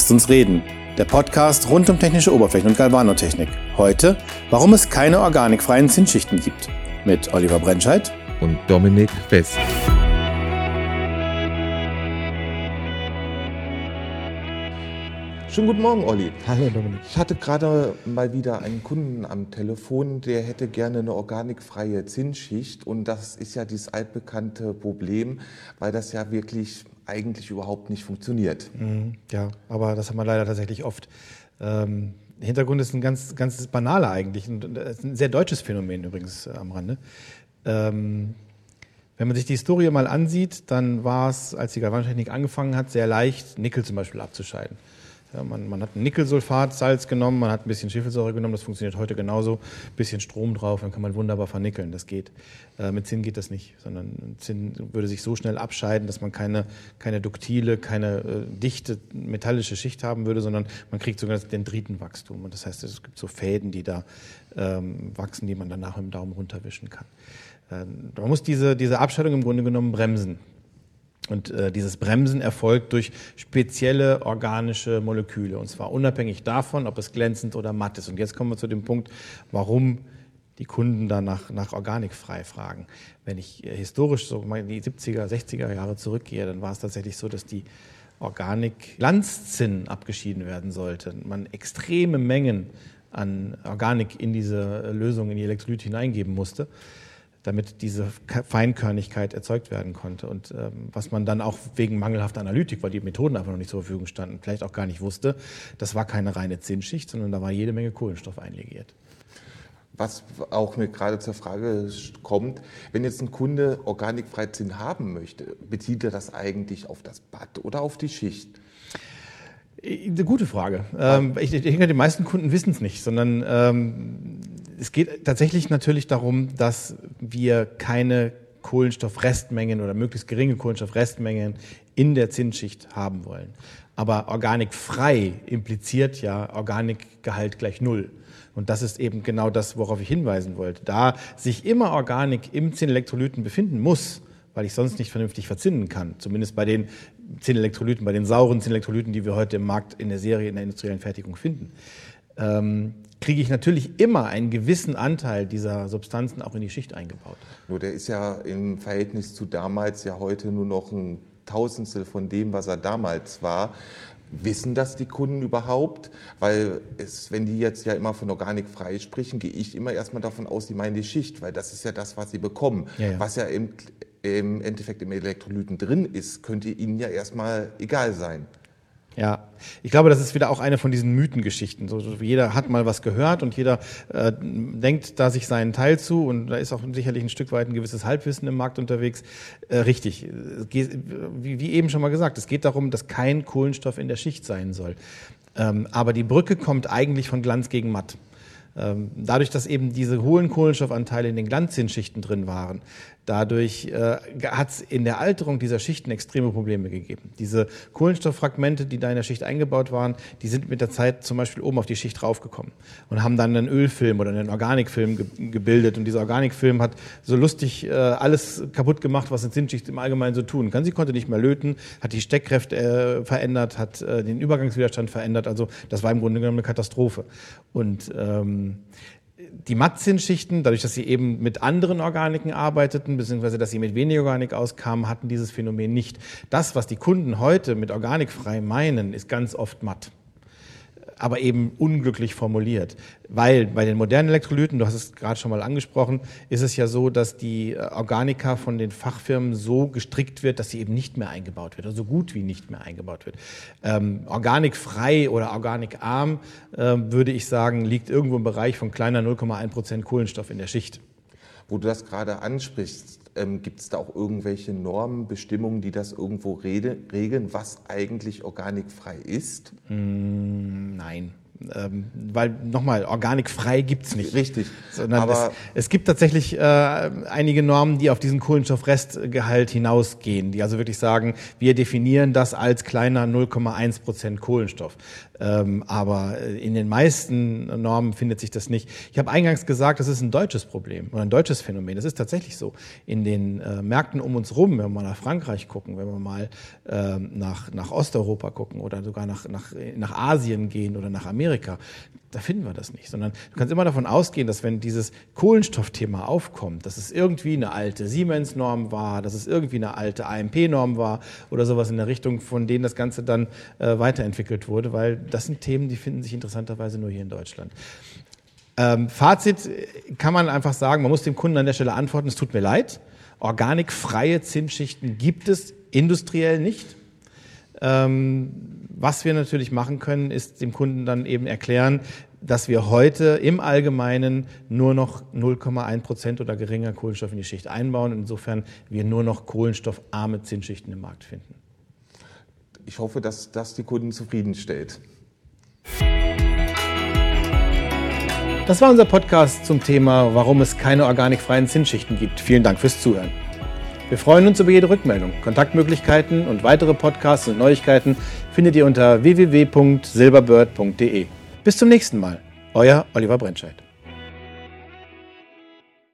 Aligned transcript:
Lasst 0.00 0.10
uns 0.10 0.30
reden. 0.30 0.62
Der 0.96 1.04
Podcast 1.04 1.68
rund 1.68 1.90
um 1.90 1.98
technische 1.98 2.34
Oberflächen 2.34 2.70
und 2.70 2.78
Galvanotechnik. 2.78 3.50
Heute, 3.76 4.16
warum 4.48 4.72
es 4.72 4.88
keine 4.88 5.20
organikfreien 5.20 5.90
Zinsschichten 5.90 6.40
gibt. 6.40 6.70
Mit 7.04 7.34
Oliver 7.34 7.58
Brentscheid 7.58 8.10
und 8.40 8.56
Dominik 8.66 9.10
West. 9.28 9.58
Schönen 15.50 15.66
guten 15.66 15.82
Morgen, 15.82 16.04
Olli. 16.04 16.30
Hallo, 16.46 16.70
Dominik. 16.70 17.00
Ich 17.02 17.16
hatte 17.16 17.34
gerade 17.34 17.96
mal 18.04 18.32
wieder 18.32 18.62
einen 18.62 18.84
Kunden 18.84 19.26
am 19.26 19.50
Telefon, 19.50 20.20
der 20.20 20.42
hätte 20.42 20.68
gerne 20.68 21.00
eine 21.00 21.12
organikfreie 21.12 22.04
Zinsschicht. 22.04 22.86
Und 22.86 23.06
das 23.06 23.34
ist 23.34 23.56
ja 23.56 23.64
dieses 23.64 23.88
altbekannte 23.88 24.72
Problem, 24.74 25.40
weil 25.80 25.90
das 25.90 26.12
ja 26.12 26.30
wirklich 26.30 26.84
eigentlich 27.04 27.50
überhaupt 27.50 27.90
nicht 27.90 28.04
funktioniert. 28.04 28.70
Mhm, 28.78 29.14
ja, 29.32 29.48
aber 29.68 29.96
das 29.96 30.08
haben 30.08 30.18
wir 30.18 30.24
leider 30.24 30.46
tatsächlich 30.46 30.84
oft. 30.84 31.08
Ähm, 31.60 32.14
Hintergrund 32.38 32.80
ist 32.80 32.94
ein 32.94 33.00
ganz, 33.00 33.34
ganz 33.34 33.66
banaler 33.66 34.12
eigentlich, 34.12 34.46
ein, 34.46 34.62
ein 34.62 35.16
sehr 35.16 35.28
deutsches 35.28 35.62
Phänomen 35.62 36.04
übrigens 36.04 36.46
äh, 36.46 36.50
am 36.50 36.70
Rande. 36.70 36.96
Ähm, 37.64 38.36
wenn 39.16 39.26
man 39.26 39.36
sich 39.36 39.46
die 39.46 39.54
Historie 39.54 39.90
mal 39.90 40.06
ansieht, 40.06 40.70
dann 40.70 41.02
war 41.02 41.28
es, 41.28 41.56
als 41.56 41.72
die 41.72 41.80
Galvantechnik 41.80 42.30
angefangen 42.30 42.76
hat, 42.76 42.92
sehr 42.92 43.08
leicht, 43.08 43.58
Nickel 43.58 43.84
zum 43.84 43.96
Beispiel 43.96 44.20
abzuscheiden. 44.20 44.76
Ja, 45.32 45.44
man, 45.44 45.68
man, 45.68 45.80
hat 45.80 45.94
Nickelsulfatsalz 45.94 47.06
genommen, 47.06 47.38
man 47.38 47.52
hat 47.52 47.64
ein 47.64 47.68
bisschen 47.68 47.88
Schwefelsäure 47.88 48.34
genommen, 48.34 48.50
das 48.50 48.62
funktioniert 48.62 48.96
heute 48.96 49.14
genauso. 49.14 49.54
Ein 49.54 49.96
bisschen 49.96 50.20
Strom 50.20 50.54
drauf, 50.54 50.80
dann 50.80 50.90
kann 50.90 51.02
man 51.02 51.14
wunderbar 51.14 51.46
vernickeln, 51.46 51.92
das 51.92 52.06
geht. 52.06 52.32
Äh, 52.80 52.90
mit 52.90 53.06
Zinn 53.06 53.22
geht 53.22 53.36
das 53.36 53.48
nicht, 53.48 53.74
sondern 53.78 54.36
Zinn 54.38 54.74
würde 54.92 55.06
sich 55.06 55.22
so 55.22 55.36
schnell 55.36 55.56
abscheiden, 55.56 56.08
dass 56.08 56.20
man 56.20 56.32
keine, 56.32 56.66
keine 56.98 57.20
duktile, 57.20 57.76
keine 57.76 58.18
äh, 58.18 58.22
dichte 58.48 58.98
metallische 59.12 59.76
Schicht 59.76 60.02
haben 60.02 60.26
würde, 60.26 60.40
sondern 60.40 60.66
man 60.90 60.98
kriegt 60.98 61.20
sogar 61.20 61.36
das 61.36 61.46
Dendritenwachstum. 61.46 62.42
Und 62.42 62.52
das 62.52 62.66
heißt, 62.66 62.82
es 62.82 63.00
gibt 63.02 63.16
so 63.16 63.28
Fäden, 63.28 63.70
die 63.70 63.84
da 63.84 64.04
ähm, 64.56 65.12
wachsen, 65.16 65.46
die 65.46 65.54
man 65.54 65.68
danach 65.68 65.96
mit 65.96 66.06
dem 66.06 66.10
Daumen 66.10 66.32
runterwischen 66.32 66.90
kann. 66.90 67.06
Äh, 67.70 67.84
man 68.18 68.28
muss 68.28 68.42
diese, 68.42 68.74
diese 68.74 68.98
Abscheidung 68.98 69.34
im 69.34 69.42
Grunde 69.44 69.62
genommen 69.62 69.92
bremsen. 69.92 70.40
Und 71.30 71.50
äh, 71.52 71.70
dieses 71.70 71.96
Bremsen 71.96 72.40
erfolgt 72.40 72.92
durch 72.92 73.12
spezielle 73.36 74.26
organische 74.26 75.00
Moleküle. 75.00 75.58
Und 75.58 75.68
zwar 75.68 75.92
unabhängig 75.92 76.42
davon, 76.42 76.88
ob 76.88 76.98
es 76.98 77.12
glänzend 77.12 77.54
oder 77.54 77.72
matt 77.72 77.98
ist. 77.98 78.08
Und 78.08 78.18
jetzt 78.18 78.34
kommen 78.34 78.50
wir 78.50 78.56
zu 78.56 78.66
dem 78.66 78.82
Punkt, 78.82 79.10
warum 79.52 79.98
die 80.58 80.64
Kunden 80.64 81.08
da 81.08 81.20
nach, 81.20 81.50
nach 81.50 81.72
organikfrei 81.72 82.42
fragen. 82.42 82.86
Wenn 83.24 83.38
ich 83.38 83.64
äh, 83.64 83.76
historisch 83.76 84.26
so 84.26 84.42
mal 84.42 84.58
in 84.58 84.68
die 84.68 84.82
70er, 84.82 85.26
60er 85.26 85.72
Jahre 85.72 85.94
zurückgehe, 85.94 86.46
dann 86.46 86.60
war 86.62 86.72
es 86.72 86.80
tatsächlich 86.80 87.16
so, 87.16 87.28
dass 87.28 87.44
die 87.44 87.62
Organik 88.18 88.98
Glanzzinn 88.98 89.86
abgeschieden 89.86 90.46
werden 90.46 90.72
sollte. 90.72 91.14
Man 91.24 91.46
extreme 91.46 92.18
Mengen 92.18 92.66
an 93.12 93.56
Organik 93.64 94.20
in 94.20 94.32
diese 94.32 94.90
Lösung, 94.90 95.30
in 95.30 95.36
die 95.36 95.44
Elektrolyte 95.44 95.84
hineingeben 95.84 96.34
musste 96.34 96.66
damit 97.42 97.80
diese 97.82 98.06
Feinkörnigkeit 98.46 99.32
erzeugt 99.34 99.70
werden 99.70 99.92
konnte. 99.92 100.28
Und 100.28 100.52
ähm, 100.52 100.88
was 100.92 101.10
man 101.10 101.24
dann 101.24 101.40
auch 101.40 101.56
wegen 101.76 101.98
mangelhafter 101.98 102.40
Analytik, 102.40 102.82
weil 102.82 102.90
die 102.90 103.00
Methoden 103.00 103.36
einfach 103.36 103.50
noch 103.50 103.58
nicht 103.58 103.70
zur 103.70 103.82
Verfügung 103.82 104.06
standen, 104.06 104.38
vielleicht 104.40 104.62
auch 104.62 104.72
gar 104.72 104.86
nicht 104.86 105.00
wusste, 105.00 105.36
das 105.78 105.94
war 105.94 106.04
keine 106.04 106.36
reine 106.36 106.60
Zinsschicht, 106.60 107.08
sondern 107.08 107.32
da 107.32 107.40
war 107.40 107.50
jede 107.50 107.72
Menge 107.72 107.90
Kohlenstoff 107.92 108.38
einlegiert. 108.38 108.94
Was 109.94 110.24
auch 110.48 110.76
mir 110.76 110.88
gerade 110.88 111.18
zur 111.18 111.34
Frage 111.34 111.90
kommt, 112.22 112.62
wenn 112.92 113.04
jetzt 113.04 113.20
ein 113.20 113.30
Kunde 113.30 113.80
organikfrei 113.84 114.46
Zinn 114.46 114.78
haben 114.78 115.12
möchte, 115.12 115.56
bezieht 115.68 116.04
er 116.04 116.10
das 116.10 116.32
eigentlich 116.32 116.88
auf 116.88 117.02
das 117.02 117.20
Bad 117.20 117.62
oder 117.62 117.82
auf 117.82 117.98
die 117.98 118.08
Schicht? 118.08 118.48
Eine 119.82 120.24
gute 120.24 120.46
Frage. 120.46 120.84
Ähm, 120.98 121.34
ich, 121.38 121.54
ich 121.54 121.62
denke, 121.62 121.86
die 121.86 121.94
meisten 121.94 122.24
Kunden 122.24 122.52
wissen 122.52 122.70
es 122.70 122.80
nicht, 122.80 123.02
sondern 123.02 123.44
ähm, 123.46 124.39
es 124.80 124.92
geht 124.92 125.26
tatsächlich 125.26 125.68
natürlich 125.68 126.06
darum, 126.06 126.56
dass 126.56 126.96
wir 127.20 127.66
keine 127.66 128.32
Kohlenstoffrestmengen 128.62 129.80
oder 129.80 129.92
möglichst 129.92 130.26
geringe 130.26 130.56
Kohlenstoffrestmengen 130.56 131.54
in 131.94 132.14
der 132.14 132.30
Zinsschicht 132.30 132.88
haben 132.94 133.26
wollen. 133.26 133.50
Aber 133.94 134.28
organikfrei 134.28 135.34
impliziert 135.44 136.22
ja 136.22 136.54
Organikgehalt 136.54 137.58
gleich 137.58 137.82
Null. 137.82 138.10
Und 138.54 138.70
das 138.70 138.80
ist 138.80 138.98
eben 138.98 139.22
genau 139.22 139.50
das, 139.50 139.76
worauf 139.76 140.00
ich 140.00 140.08
hinweisen 140.08 140.56
wollte. 140.56 140.82
Da 140.84 141.14
sich 141.36 141.66
immer 141.66 141.92
Organik 141.92 142.52
im 142.52 142.72
Zinnelektrolyten 142.72 143.44
befinden 143.44 143.80
muss, 143.80 144.22
weil 144.54 144.64
ich 144.64 144.72
sonst 144.72 144.98
nicht 144.98 145.10
vernünftig 145.10 145.46
verzinnen 145.46 145.90
kann, 145.90 146.14
zumindest 146.18 146.56
bei 146.56 146.64
den 146.64 146.88
Zinnelektrolyten, 147.40 148.04
bei 148.04 148.12
den 148.12 148.24
sauren 148.24 148.62
Zinnelektrolyten, 148.62 149.12
die 149.12 149.26
wir 149.26 149.36
heute 149.36 149.56
im 149.56 149.64
Markt 149.64 150.00
in 150.00 150.08
der 150.08 150.18
Serie, 150.18 150.48
in 150.48 150.54
der 150.54 150.64
industriellen 150.64 151.00
Fertigung 151.00 151.36
finden, 151.36 151.70
ähm, 152.38 152.94
kriege 153.20 153.42
ich 153.42 153.48
natürlich 153.48 154.00
immer 154.00 154.26
einen 154.26 154.50
gewissen 154.50 154.96
Anteil 154.96 155.46
dieser 155.46 155.88
Substanzen 155.88 156.42
auch 156.42 156.54
in 156.54 156.62
die 156.62 156.70
Schicht 156.70 156.94
eingebaut. 156.94 157.36
Nur 157.68 157.78
der 157.78 157.92
ist 157.92 158.08
ja 158.08 158.34
im 158.34 158.78
Verhältnis 158.78 159.34
zu 159.34 159.44
damals 159.44 160.04
ja 160.04 160.18
heute 160.18 160.48
nur 160.48 160.64
noch 160.64 160.90
ein 160.90 161.18
Tausendstel 161.46 162.04
von 162.04 162.28
dem, 162.28 162.52
was 162.52 162.66
er 162.66 162.76
damals 162.76 163.42
war. 163.42 163.74
Wissen 164.30 164.76
das 164.76 164.94
die 164.94 165.06
Kunden 165.06 165.42
überhaupt? 165.42 166.10
Weil 166.38 166.80
es, 166.98 167.32
wenn 167.32 167.46
die 167.46 167.58
jetzt 167.58 167.84
ja 167.84 167.94
immer 167.94 168.14
von 168.14 168.30
Organik 168.30 168.68
frei 168.68 168.98
sprechen, 168.98 169.40
gehe 169.40 169.50
ich 169.50 169.74
immer 169.74 169.92
erstmal 169.92 170.22
davon 170.22 170.46
aus, 170.46 170.68
die 170.68 170.74
meinen 170.74 170.94
die 170.94 171.02
Schicht, 171.02 171.42
weil 171.42 171.52
das 171.52 171.72
ist 171.72 171.84
ja 171.84 171.92
das, 171.92 172.16
was 172.16 172.30
sie 172.30 172.38
bekommen. 172.38 172.86
Ja, 172.98 173.10
ja. 173.10 173.20
Was 173.20 173.34
ja 173.36 173.44
im, 173.44 173.70
im 174.22 174.62
Endeffekt 174.62 175.02
im 175.02 175.10
Elektrolyten 175.10 175.78
drin 175.78 176.04
ist, 176.04 176.42
könnte 176.42 176.70
ihnen 176.70 177.00
ja 177.00 177.08
erstmal 177.08 177.72
egal 177.80 178.14
sein. 178.14 178.46
Ja, 179.16 179.48
ich 179.82 179.90
glaube, 179.90 180.08
das 180.08 180.20
ist 180.20 180.34
wieder 180.34 180.50
auch 180.50 180.60
eine 180.60 180.78
von 180.78 180.90
diesen 180.90 181.12
Mythengeschichten. 181.14 181.88
So, 181.88 181.98
jeder 182.20 182.54
hat 182.54 182.70
mal 182.70 182.86
was 182.86 183.02
gehört 183.02 183.42
und 183.42 183.56
jeder 183.56 183.80
äh, 184.08 184.32
denkt 184.40 185.18
da 185.18 185.30
sich 185.30 185.46
seinen 185.46 185.72
Teil 185.72 185.98
zu 185.98 186.26
und 186.26 186.46
da 186.46 186.56
ist 186.56 186.72
auch 186.72 186.80
sicherlich 186.92 187.22
ein 187.22 187.28
Stück 187.28 187.50
weit 187.52 187.68
ein 187.68 187.74
gewisses 187.74 188.04
Halbwissen 188.04 188.46
im 188.46 188.56
Markt 188.56 188.78
unterwegs. 188.78 189.22
Äh, 189.68 189.78
richtig, 189.78 190.28
wie, 190.70 191.60
wie, 191.60 191.70
eben 191.72 191.90
schon 191.90 192.00
mal 192.00 192.08
gesagt, 192.08 192.38
es 192.38 192.46
geht 192.46 192.64
darum, 192.64 192.90
dass 192.90 193.08
kein 193.08 193.44
Kohlenstoff 193.44 193.98
in 193.98 194.08
der 194.08 194.16
Schicht 194.16 194.44
sein 194.44 194.72
soll. 194.72 194.94
Ähm, 195.56 195.88
aber 195.90 196.12
die 196.12 196.22
Brücke 196.22 196.54
kommt 196.54 196.88
eigentlich 196.88 197.28
von 197.28 197.42
Glanz 197.42 197.68
gegen 197.68 197.90
Matt. 197.90 198.16
Ähm, 198.76 199.10
dadurch, 199.16 199.50
dass 199.50 199.66
eben 199.66 199.92
diese 199.92 200.22
hohen 200.22 200.48
Kohlenstoffanteile 200.48 201.28
in 201.28 201.36
den 201.36 201.46
Glanzzinsschichten 201.46 202.22
drin 202.22 202.46
waren, 202.46 202.82
dadurch 203.26 203.86
äh, 203.86 204.16
hat 204.46 204.70
es 204.70 204.80
in 204.80 205.04
der 205.04 205.20
Alterung 205.20 205.58
dieser 205.58 205.78
Schichten 205.78 206.10
extreme 206.10 206.50
Probleme 206.50 206.90
gegeben. 206.90 207.30
Diese 207.38 207.68
Kohlenstofffragmente, 207.92 208.86
die 208.86 208.98
da 208.98 209.08
in 209.10 209.16
der 209.16 209.22
Schicht 209.22 209.42
eingebaut 209.42 209.92
waren, 209.92 210.16
die 210.42 210.48
sind 210.48 210.68
mit 210.68 210.80
der 210.80 210.90
Zeit 210.90 211.24
zum 211.24 211.36
Beispiel 211.36 211.62
oben 211.62 211.78
auf 211.78 211.86
die 211.86 211.96
Schicht 211.96 212.20
draufgekommen 212.20 212.72
und 213.08 213.22
haben 213.22 213.36
dann 213.36 213.56
einen 213.56 213.68
Ölfilm 213.68 214.18
oder 214.20 214.30
einen 214.30 214.50
Organikfilm 214.50 215.16
ge 215.16 215.26
gebildet. 215.50 215.96
Und 215.96 216.04
dieser 216.04 216.20
Organikfilm 216.20 216.82
hat 216.82 216.92
so 217.22 217.36
lustig 217.36 217.86
äh, 217.86 217.92
alles 217.92 218.64
kaputt 218.72 219.00
gemacht, 219.00 219.30
was 219.30 219.44
eine 219.44 219.52
Zinsschicht 219.52 219.88
im 219.88 219.98
Allgemeinen 219.98 220.34
so 220.34 220.42
tun 220.42 220.70
kann. 220.70 220.84
Sie 220.84 220.92
konnte 220.92 221.12
nicht 221.12 221.28
mehr 221.28 221.38
löten, 221.38 221.76
hat 222.00 222.12
die 222.12 222.20
Steckkräfte 222.20 222.76
äh, 222.76 223.24
verändert, 223.24 223.78
hat 223.78 224.02
äh, 224.02 224.24
den 224.24 224.40
Übergangswiderstand 224.40 225.10
verändert. 225.10 225.46
Also 225.46 225.68
das 225.88 226.02
war 226.02 226.10
im 226.10 226.20
Grunde 226.20 226.40
genommen 226.40 226.58
eine 226.58 226.66
Katastrophe. 226.66 227.24
Und 227.72 228.10
ähm, 228.18 228.59
die 229.68 229.74
Mattzinsschichten, 229.74 230.62
dadurch, 230.62 230.82
dass 230.82 230.94
sie 230.94 231.04
eben 231.04 231.40
mit 231.40 231.62
anderen 231.62 232.00
Organiken 232.00 232.52
arbeiteten, 232.52 233.16
beziehungsweise 233.16 233.58
dass 233.58 233.70
sie 233.70 233.78
mit 233.78 233.94
weniger 233.94 234.22
Organik 234.22 234.52
auskamen, 234.52 235.08
hatten 235.08 235.28
dieses 235.28 235.50
Phänomen 235.50 235.92
nicht. 235.92 236.18
Das, 236.50 236.74
was 236.74 236.86
die 236.86 236.96
Kunden 236.96 237.38
heute 237.38 237.74
mit 237.74 237.90
organikfrei 237.90 238.60
meinen, 238.60 239.12
ist 239.12 239.28
ganz 239.28 239.54
oft 239.54 239.82
matt 239.82 240.10
aber 241.20 241.40
eben 241.40 241.72
unglücklich 241.78 242.34
formuliert. 242.34 242.96
Weil 243.28 243.66
bei 243.66 243.84
den 243.84 243.96
modernen 243.96 244.28
Elektrolyten, 244.28 244.78
du 244.78 244.86
hast 244.86 244.94
es 244.94 245.12
gerade 245.12 245.38
schon 245.38 245.50
mal 245.50 245.62
angesprochen, 245.62 246.20
ist 246.48 246.62
es 246.62 246.76
ja 246.76 246.86
so, 246.86 247.10
dass 247.10 247.36
die 247.36 247.72
äh, 247.72 247.78
Organika 247.78 248.56
von 248.56 248.78
den 248.78 248.90
Fachfirmen 248.90 249.54
so 249.54 249.86
gestrickt 249.86 250.42
wird, 250.42 250.58
dass 250.58 250.70
sie 250.70 250.80
eben 250.80 250.94
nicht 250.94 251.16
mehr 251.16 251.28
eingebaut 251.28 251.76
wird, 251.76 251.86
also 251.86 251.98
so 251.98 252.04
gut 252.04 252.34
wie 252.34 252.42
nicht 252.42 252.70
mehr 252.70 252.80
eingebaut 252.80 253.26
wird. 253.26 253.36
Ähm, 253.82 254.22
organikfrei 254.26 255.30
oder 255.30 255.52
organikarm, 255.52 256.40
äh, 256.76 256.78
würde 256.78 257.32
ich 257.32 257.46
sagen, 257.46 257.84
liegt 257.84 258.10
irgendwo 258.10 258.36
im 258.36 258.44
Bereich 258.44 258.76
von 258.76 258.90
kleiner 258.90 259.20
0,1 259.20 259.68
Prozent 259.68 260.04
Kohlenstoff 260.04 260.50
in 260.50 260.58
der 260.58 260.66
Schicht. 260.66 261.00
Wo 261.70 261.78
du 261.78 261.86
das 261.86 262.04
gerade 262.04 262.42
ansprichst, 262.42 263.20
ähm, 263.36 263.62
gibt 263.62 263.78
es 263.78 263.88
da 263.88 263.98
auch 263.98 264.14
irgendwelche 264.14 264.72
Normen, 264.72 265.28
Bestimmungen, 265.28 265.80
die 265.80 265.92
das 265.92 266.10
irgendwo 266.10 266.54
rede, 266.54 266.98
regeln, 267.12 267.52
was 267.52 267.78
eigentlich 267.86 268.42
organikfrei 268.42 269.16
ist? 269.16 269.72
Mm, 269.88 270.96
nein. 270.96 271.32
Ähm, 271.74 272.06
weil 272.14 272.54
nochmal, 272.64 273.04
organikfrei 273.04 273.82
gibt 273.82 274.06
es 274.06 274.16
nicht. 274.16 274.34
Richtig. 274.34 274.66
Sondern 274.92 275.20
Aber 275.20 275.48
es, 275.48 275.50
es 275.74 275.88
gibt 275.90 276.06
tatsächlich 276.06 276.58
äh, 276.58 276.60
einige 276.60 277.62
Normen, 277.62 277.98
die 277.98 278.10
auf 278.10 278.18
diesen 278.18 278.40
Kohlenstoffrestgehalt 278.40 279.70
hinausgehen, 279.70 280.52
die 280.52 280.62
also 280.62 280.78
wirklich 280.78 280.96
sagen, 280.96 281.34
wir 281.58 281.74
definieren 281.74 282.32
das 282.32 282.54
als 282.54 282.84
kleiner 282.84 283.24
0,1 283.24 284.02
Prozent 284.02 284.40
Kohlenstoff. 284.40 284.96
Ähm, 285.40 285.82
aber 285.86 286.38
in 286.38 286.74
den 286.74 286.88
meisten 286.88 287.80
Normen 287.80 288.12
findet 288.12 288.40
sich 288.40 288.50
das 288.50 288.68
nicht. 288.68 288.88
Ich 289.10 289.18
habe 289.18 289.30
eingangs 289.30 289.64
gesagt, 289.64 289.98
das 289.98 290.06
ist 290.06 290.20
ein 290.20 290.30
deutsches 290.30 290.66
Problem 290.66 291.08
oder 291.12 291.22
ein 291.22 291.30
deutsches 291.30 291.62
Phänomen. 291.62 291.96
Das 291.96 292.04
ist 292.04 292.18
tatsächlich 292.18 292.58
so. 292.58 292.74
In 293.06 293.24
den 293.24 293.60
äh, 293.60 293.80
Märkten 293.80 294.20
um 294.20 294.36
uns 294.36 294.54
rum, 294.54 294.72
wenn 294.72 294.84
wir 294.84 294.88
mal 294.88 295.02
nach 295.02 295.16
Frankreich 295.16 295.66
gucken, 295.66 295.96
wenn 295.96 296.06
wir 296.06 296.18
mal 296.18 296.50
ähm, 296.86 297.30
nach, 297.34 297.72
nach 297.72 297.90
Osteuropa 297.90 298.50
gucken 298.50 298.80
oder 298.80 299.02
sogar 299.02 299.24
nach, 299.24 299.48
nach, 299.48 299.72
nach 299.96 300.12
Asien 300.12 300.68
gehen 300.68 300.96
oder 300.96 301.08
nach 301.08 301.24
Amerika, 301.24 301.49
da 302.30 302.38
finden 302.38 302.64
wir 302.64 302.72
das 302.72 302.92
nicht, 302.92 303.10
sondern 303.10 303.32
du 303.32 303.58
kannst 303.58 303.72
immer 303.72 303.84
davon 303.84 304.06
ausgehen, 304.06 304.46
dass 304.46 304.62
wenn 304.62 304.78
dieses 304.78 305.10
Kohlenstoffthema 305.34 306.26
aufkommt, 306.26 306.86
dass 306.86 306.96
es 306.96 307.10
irgendwie 307.10 307.54
eine 307.54 307.72
alte 307.72 308.06
Siemens-Norm 308.06 308.92
war, 308.92 309.20
dass 309.20 309.34
es 309.34 309.48
irgendwie 309.48 309.76
eine 309.76 309.96
alte 309.96 310.26
AMP-Norm 310.26 310.96
war 310.96 311.20
oder 311.50 311.66
sowas 311.66 311.90
in 311.90 311.96
der 311.96 312.06
Richtung, 312.06 312.40
von 312.40 312.68
denen 312.68 312.84
das 312.84 312.94
Ganze 312.94 313.24
dann 313.24 313.48
äh, 313.78 313.98
weiterentwickelt 313.98 314.68
wurde, 314.68 314.92
weil 314.92 315.16
das 315.16 315.46
sind 315.46 315.60
Themen, 315.60 315.88
die 315.88 315.96
finden 315.96 316.22
sich 316.22 316.32
interessanterweise 316.32 316.98
nur 316.98 317.10
hier 317.10 317.22
in 317.22 317.28
Deutschland. 317.28 317.72
Ähm, 318.76 319.08
Fazit 319.08 319.68
kann 320.18 320.32
man 320.32 320.48
einfach 320.48 320.72
sagen, 320.72 321.02
man 321.02 321.10
muss 321.10 321.22
dem 321.22 321.34
Kunden 321.34 321.56
an 321.56 321.66
der 321.66 321.72
Stelle 321.72 321.94
antworten, 321.94 322.28
es 322.28 322.36
tut 322.36 322.54
mir 322.54 322.60
leid, 322.60 323.00
organikfreie 323.40 324.40
Zinsschichten 324.40 325.18
gibt 325.18 325.48
es 325.48 325.74
industriell 325.90 326.60
nicht. 326.60 326.96
Ähm, 327.80 328.52
was 328.88 329.24
wir 329.24 329.32
natürlich 329.32 329.72
machen 329.72 329.98
können, 329.98 330.30
ist 330.30 330.60
dem 330.60 330.72
Kunden 330.72 331.06
dann 331.06 331.24
eben 331.24 331.46
erklären, 331.46 332.00
dass 332.42 332.68
wir 332.68 332.90
heute 332.90 333.40
im 333.42 333.60
Allgemeinen 333.60 334.46
nur 334.68 334.94
noch 334.94 335.22
0,1 335.34 336.00
Prozent 336.00 336.40
oder 336.40 336.56
geringer 336.56 336.92
Kohlenstoff 336.92 337.32
in 337.32 337.38
die 337.38 337.44
Schicht 337.44 337.66
einbauen. 337.66 338.12
Insofern 338.12 338.64
wir 338.88 339.04
nur 339.04 339.22
noch 339.22 339.46
kohlenstoffarme 339.46 340.42
Zinsschichten 340.42 340.92
im 340.92 341.00
Markt 341.00 341.24
finden. 341.24 341.54
Ich 342.86 342.98
hoffe, 342.98 343.20
dass 343.20 343.52
das 343.52 343.74
die 343.74 343.84
Kunden 343.84 344.12
zufriedenstellt. 344.12 345.00
Das 348.66 348.80
war 348.80 348.90
unser 348.90 349.04
Podcast 349.04 349.66
zum 349.66 349.82
Thema, 349.82 350.34
warum 350.34 350.60
es 350.60 350.76
keine 350.76 351.06
organikfreien 351.06 351.66
Zinsschichten 351.66 352.18
gibt. 352.18 352.40
Vielen 352.40 352.62
Dank 352.62 352.78
fürs 352.78 353.02
Zuhören. 353.02 353.30
Wir 354.10 354.18
freuen 354.18 354.46
uns 354.48 354.58
über 354.58 354.72
jede 354.72 354.90
Rückmeldung. 354.90 355.32
Kontaktmöglichkeiten 355.40 356.48
und 356.48 356.64
weitere 356.64 356.94
Podcasts 356.94 357.46
und 357.46 357.58
Neuigkeiten 357.58 358.16
findet 358.52 358.74
ihr 358.74 358.84
unter 358.84 359.22
www.silberbird.de. 359.22 361.26
Bis 361.62 361.76
zum 361.76 361.88
nächsten 361.88 362.18
Mal. 362.18 362.40
Euer 362.74 363.06
Oliver 363.14 363.38
Brentscheid. 363.38 363.76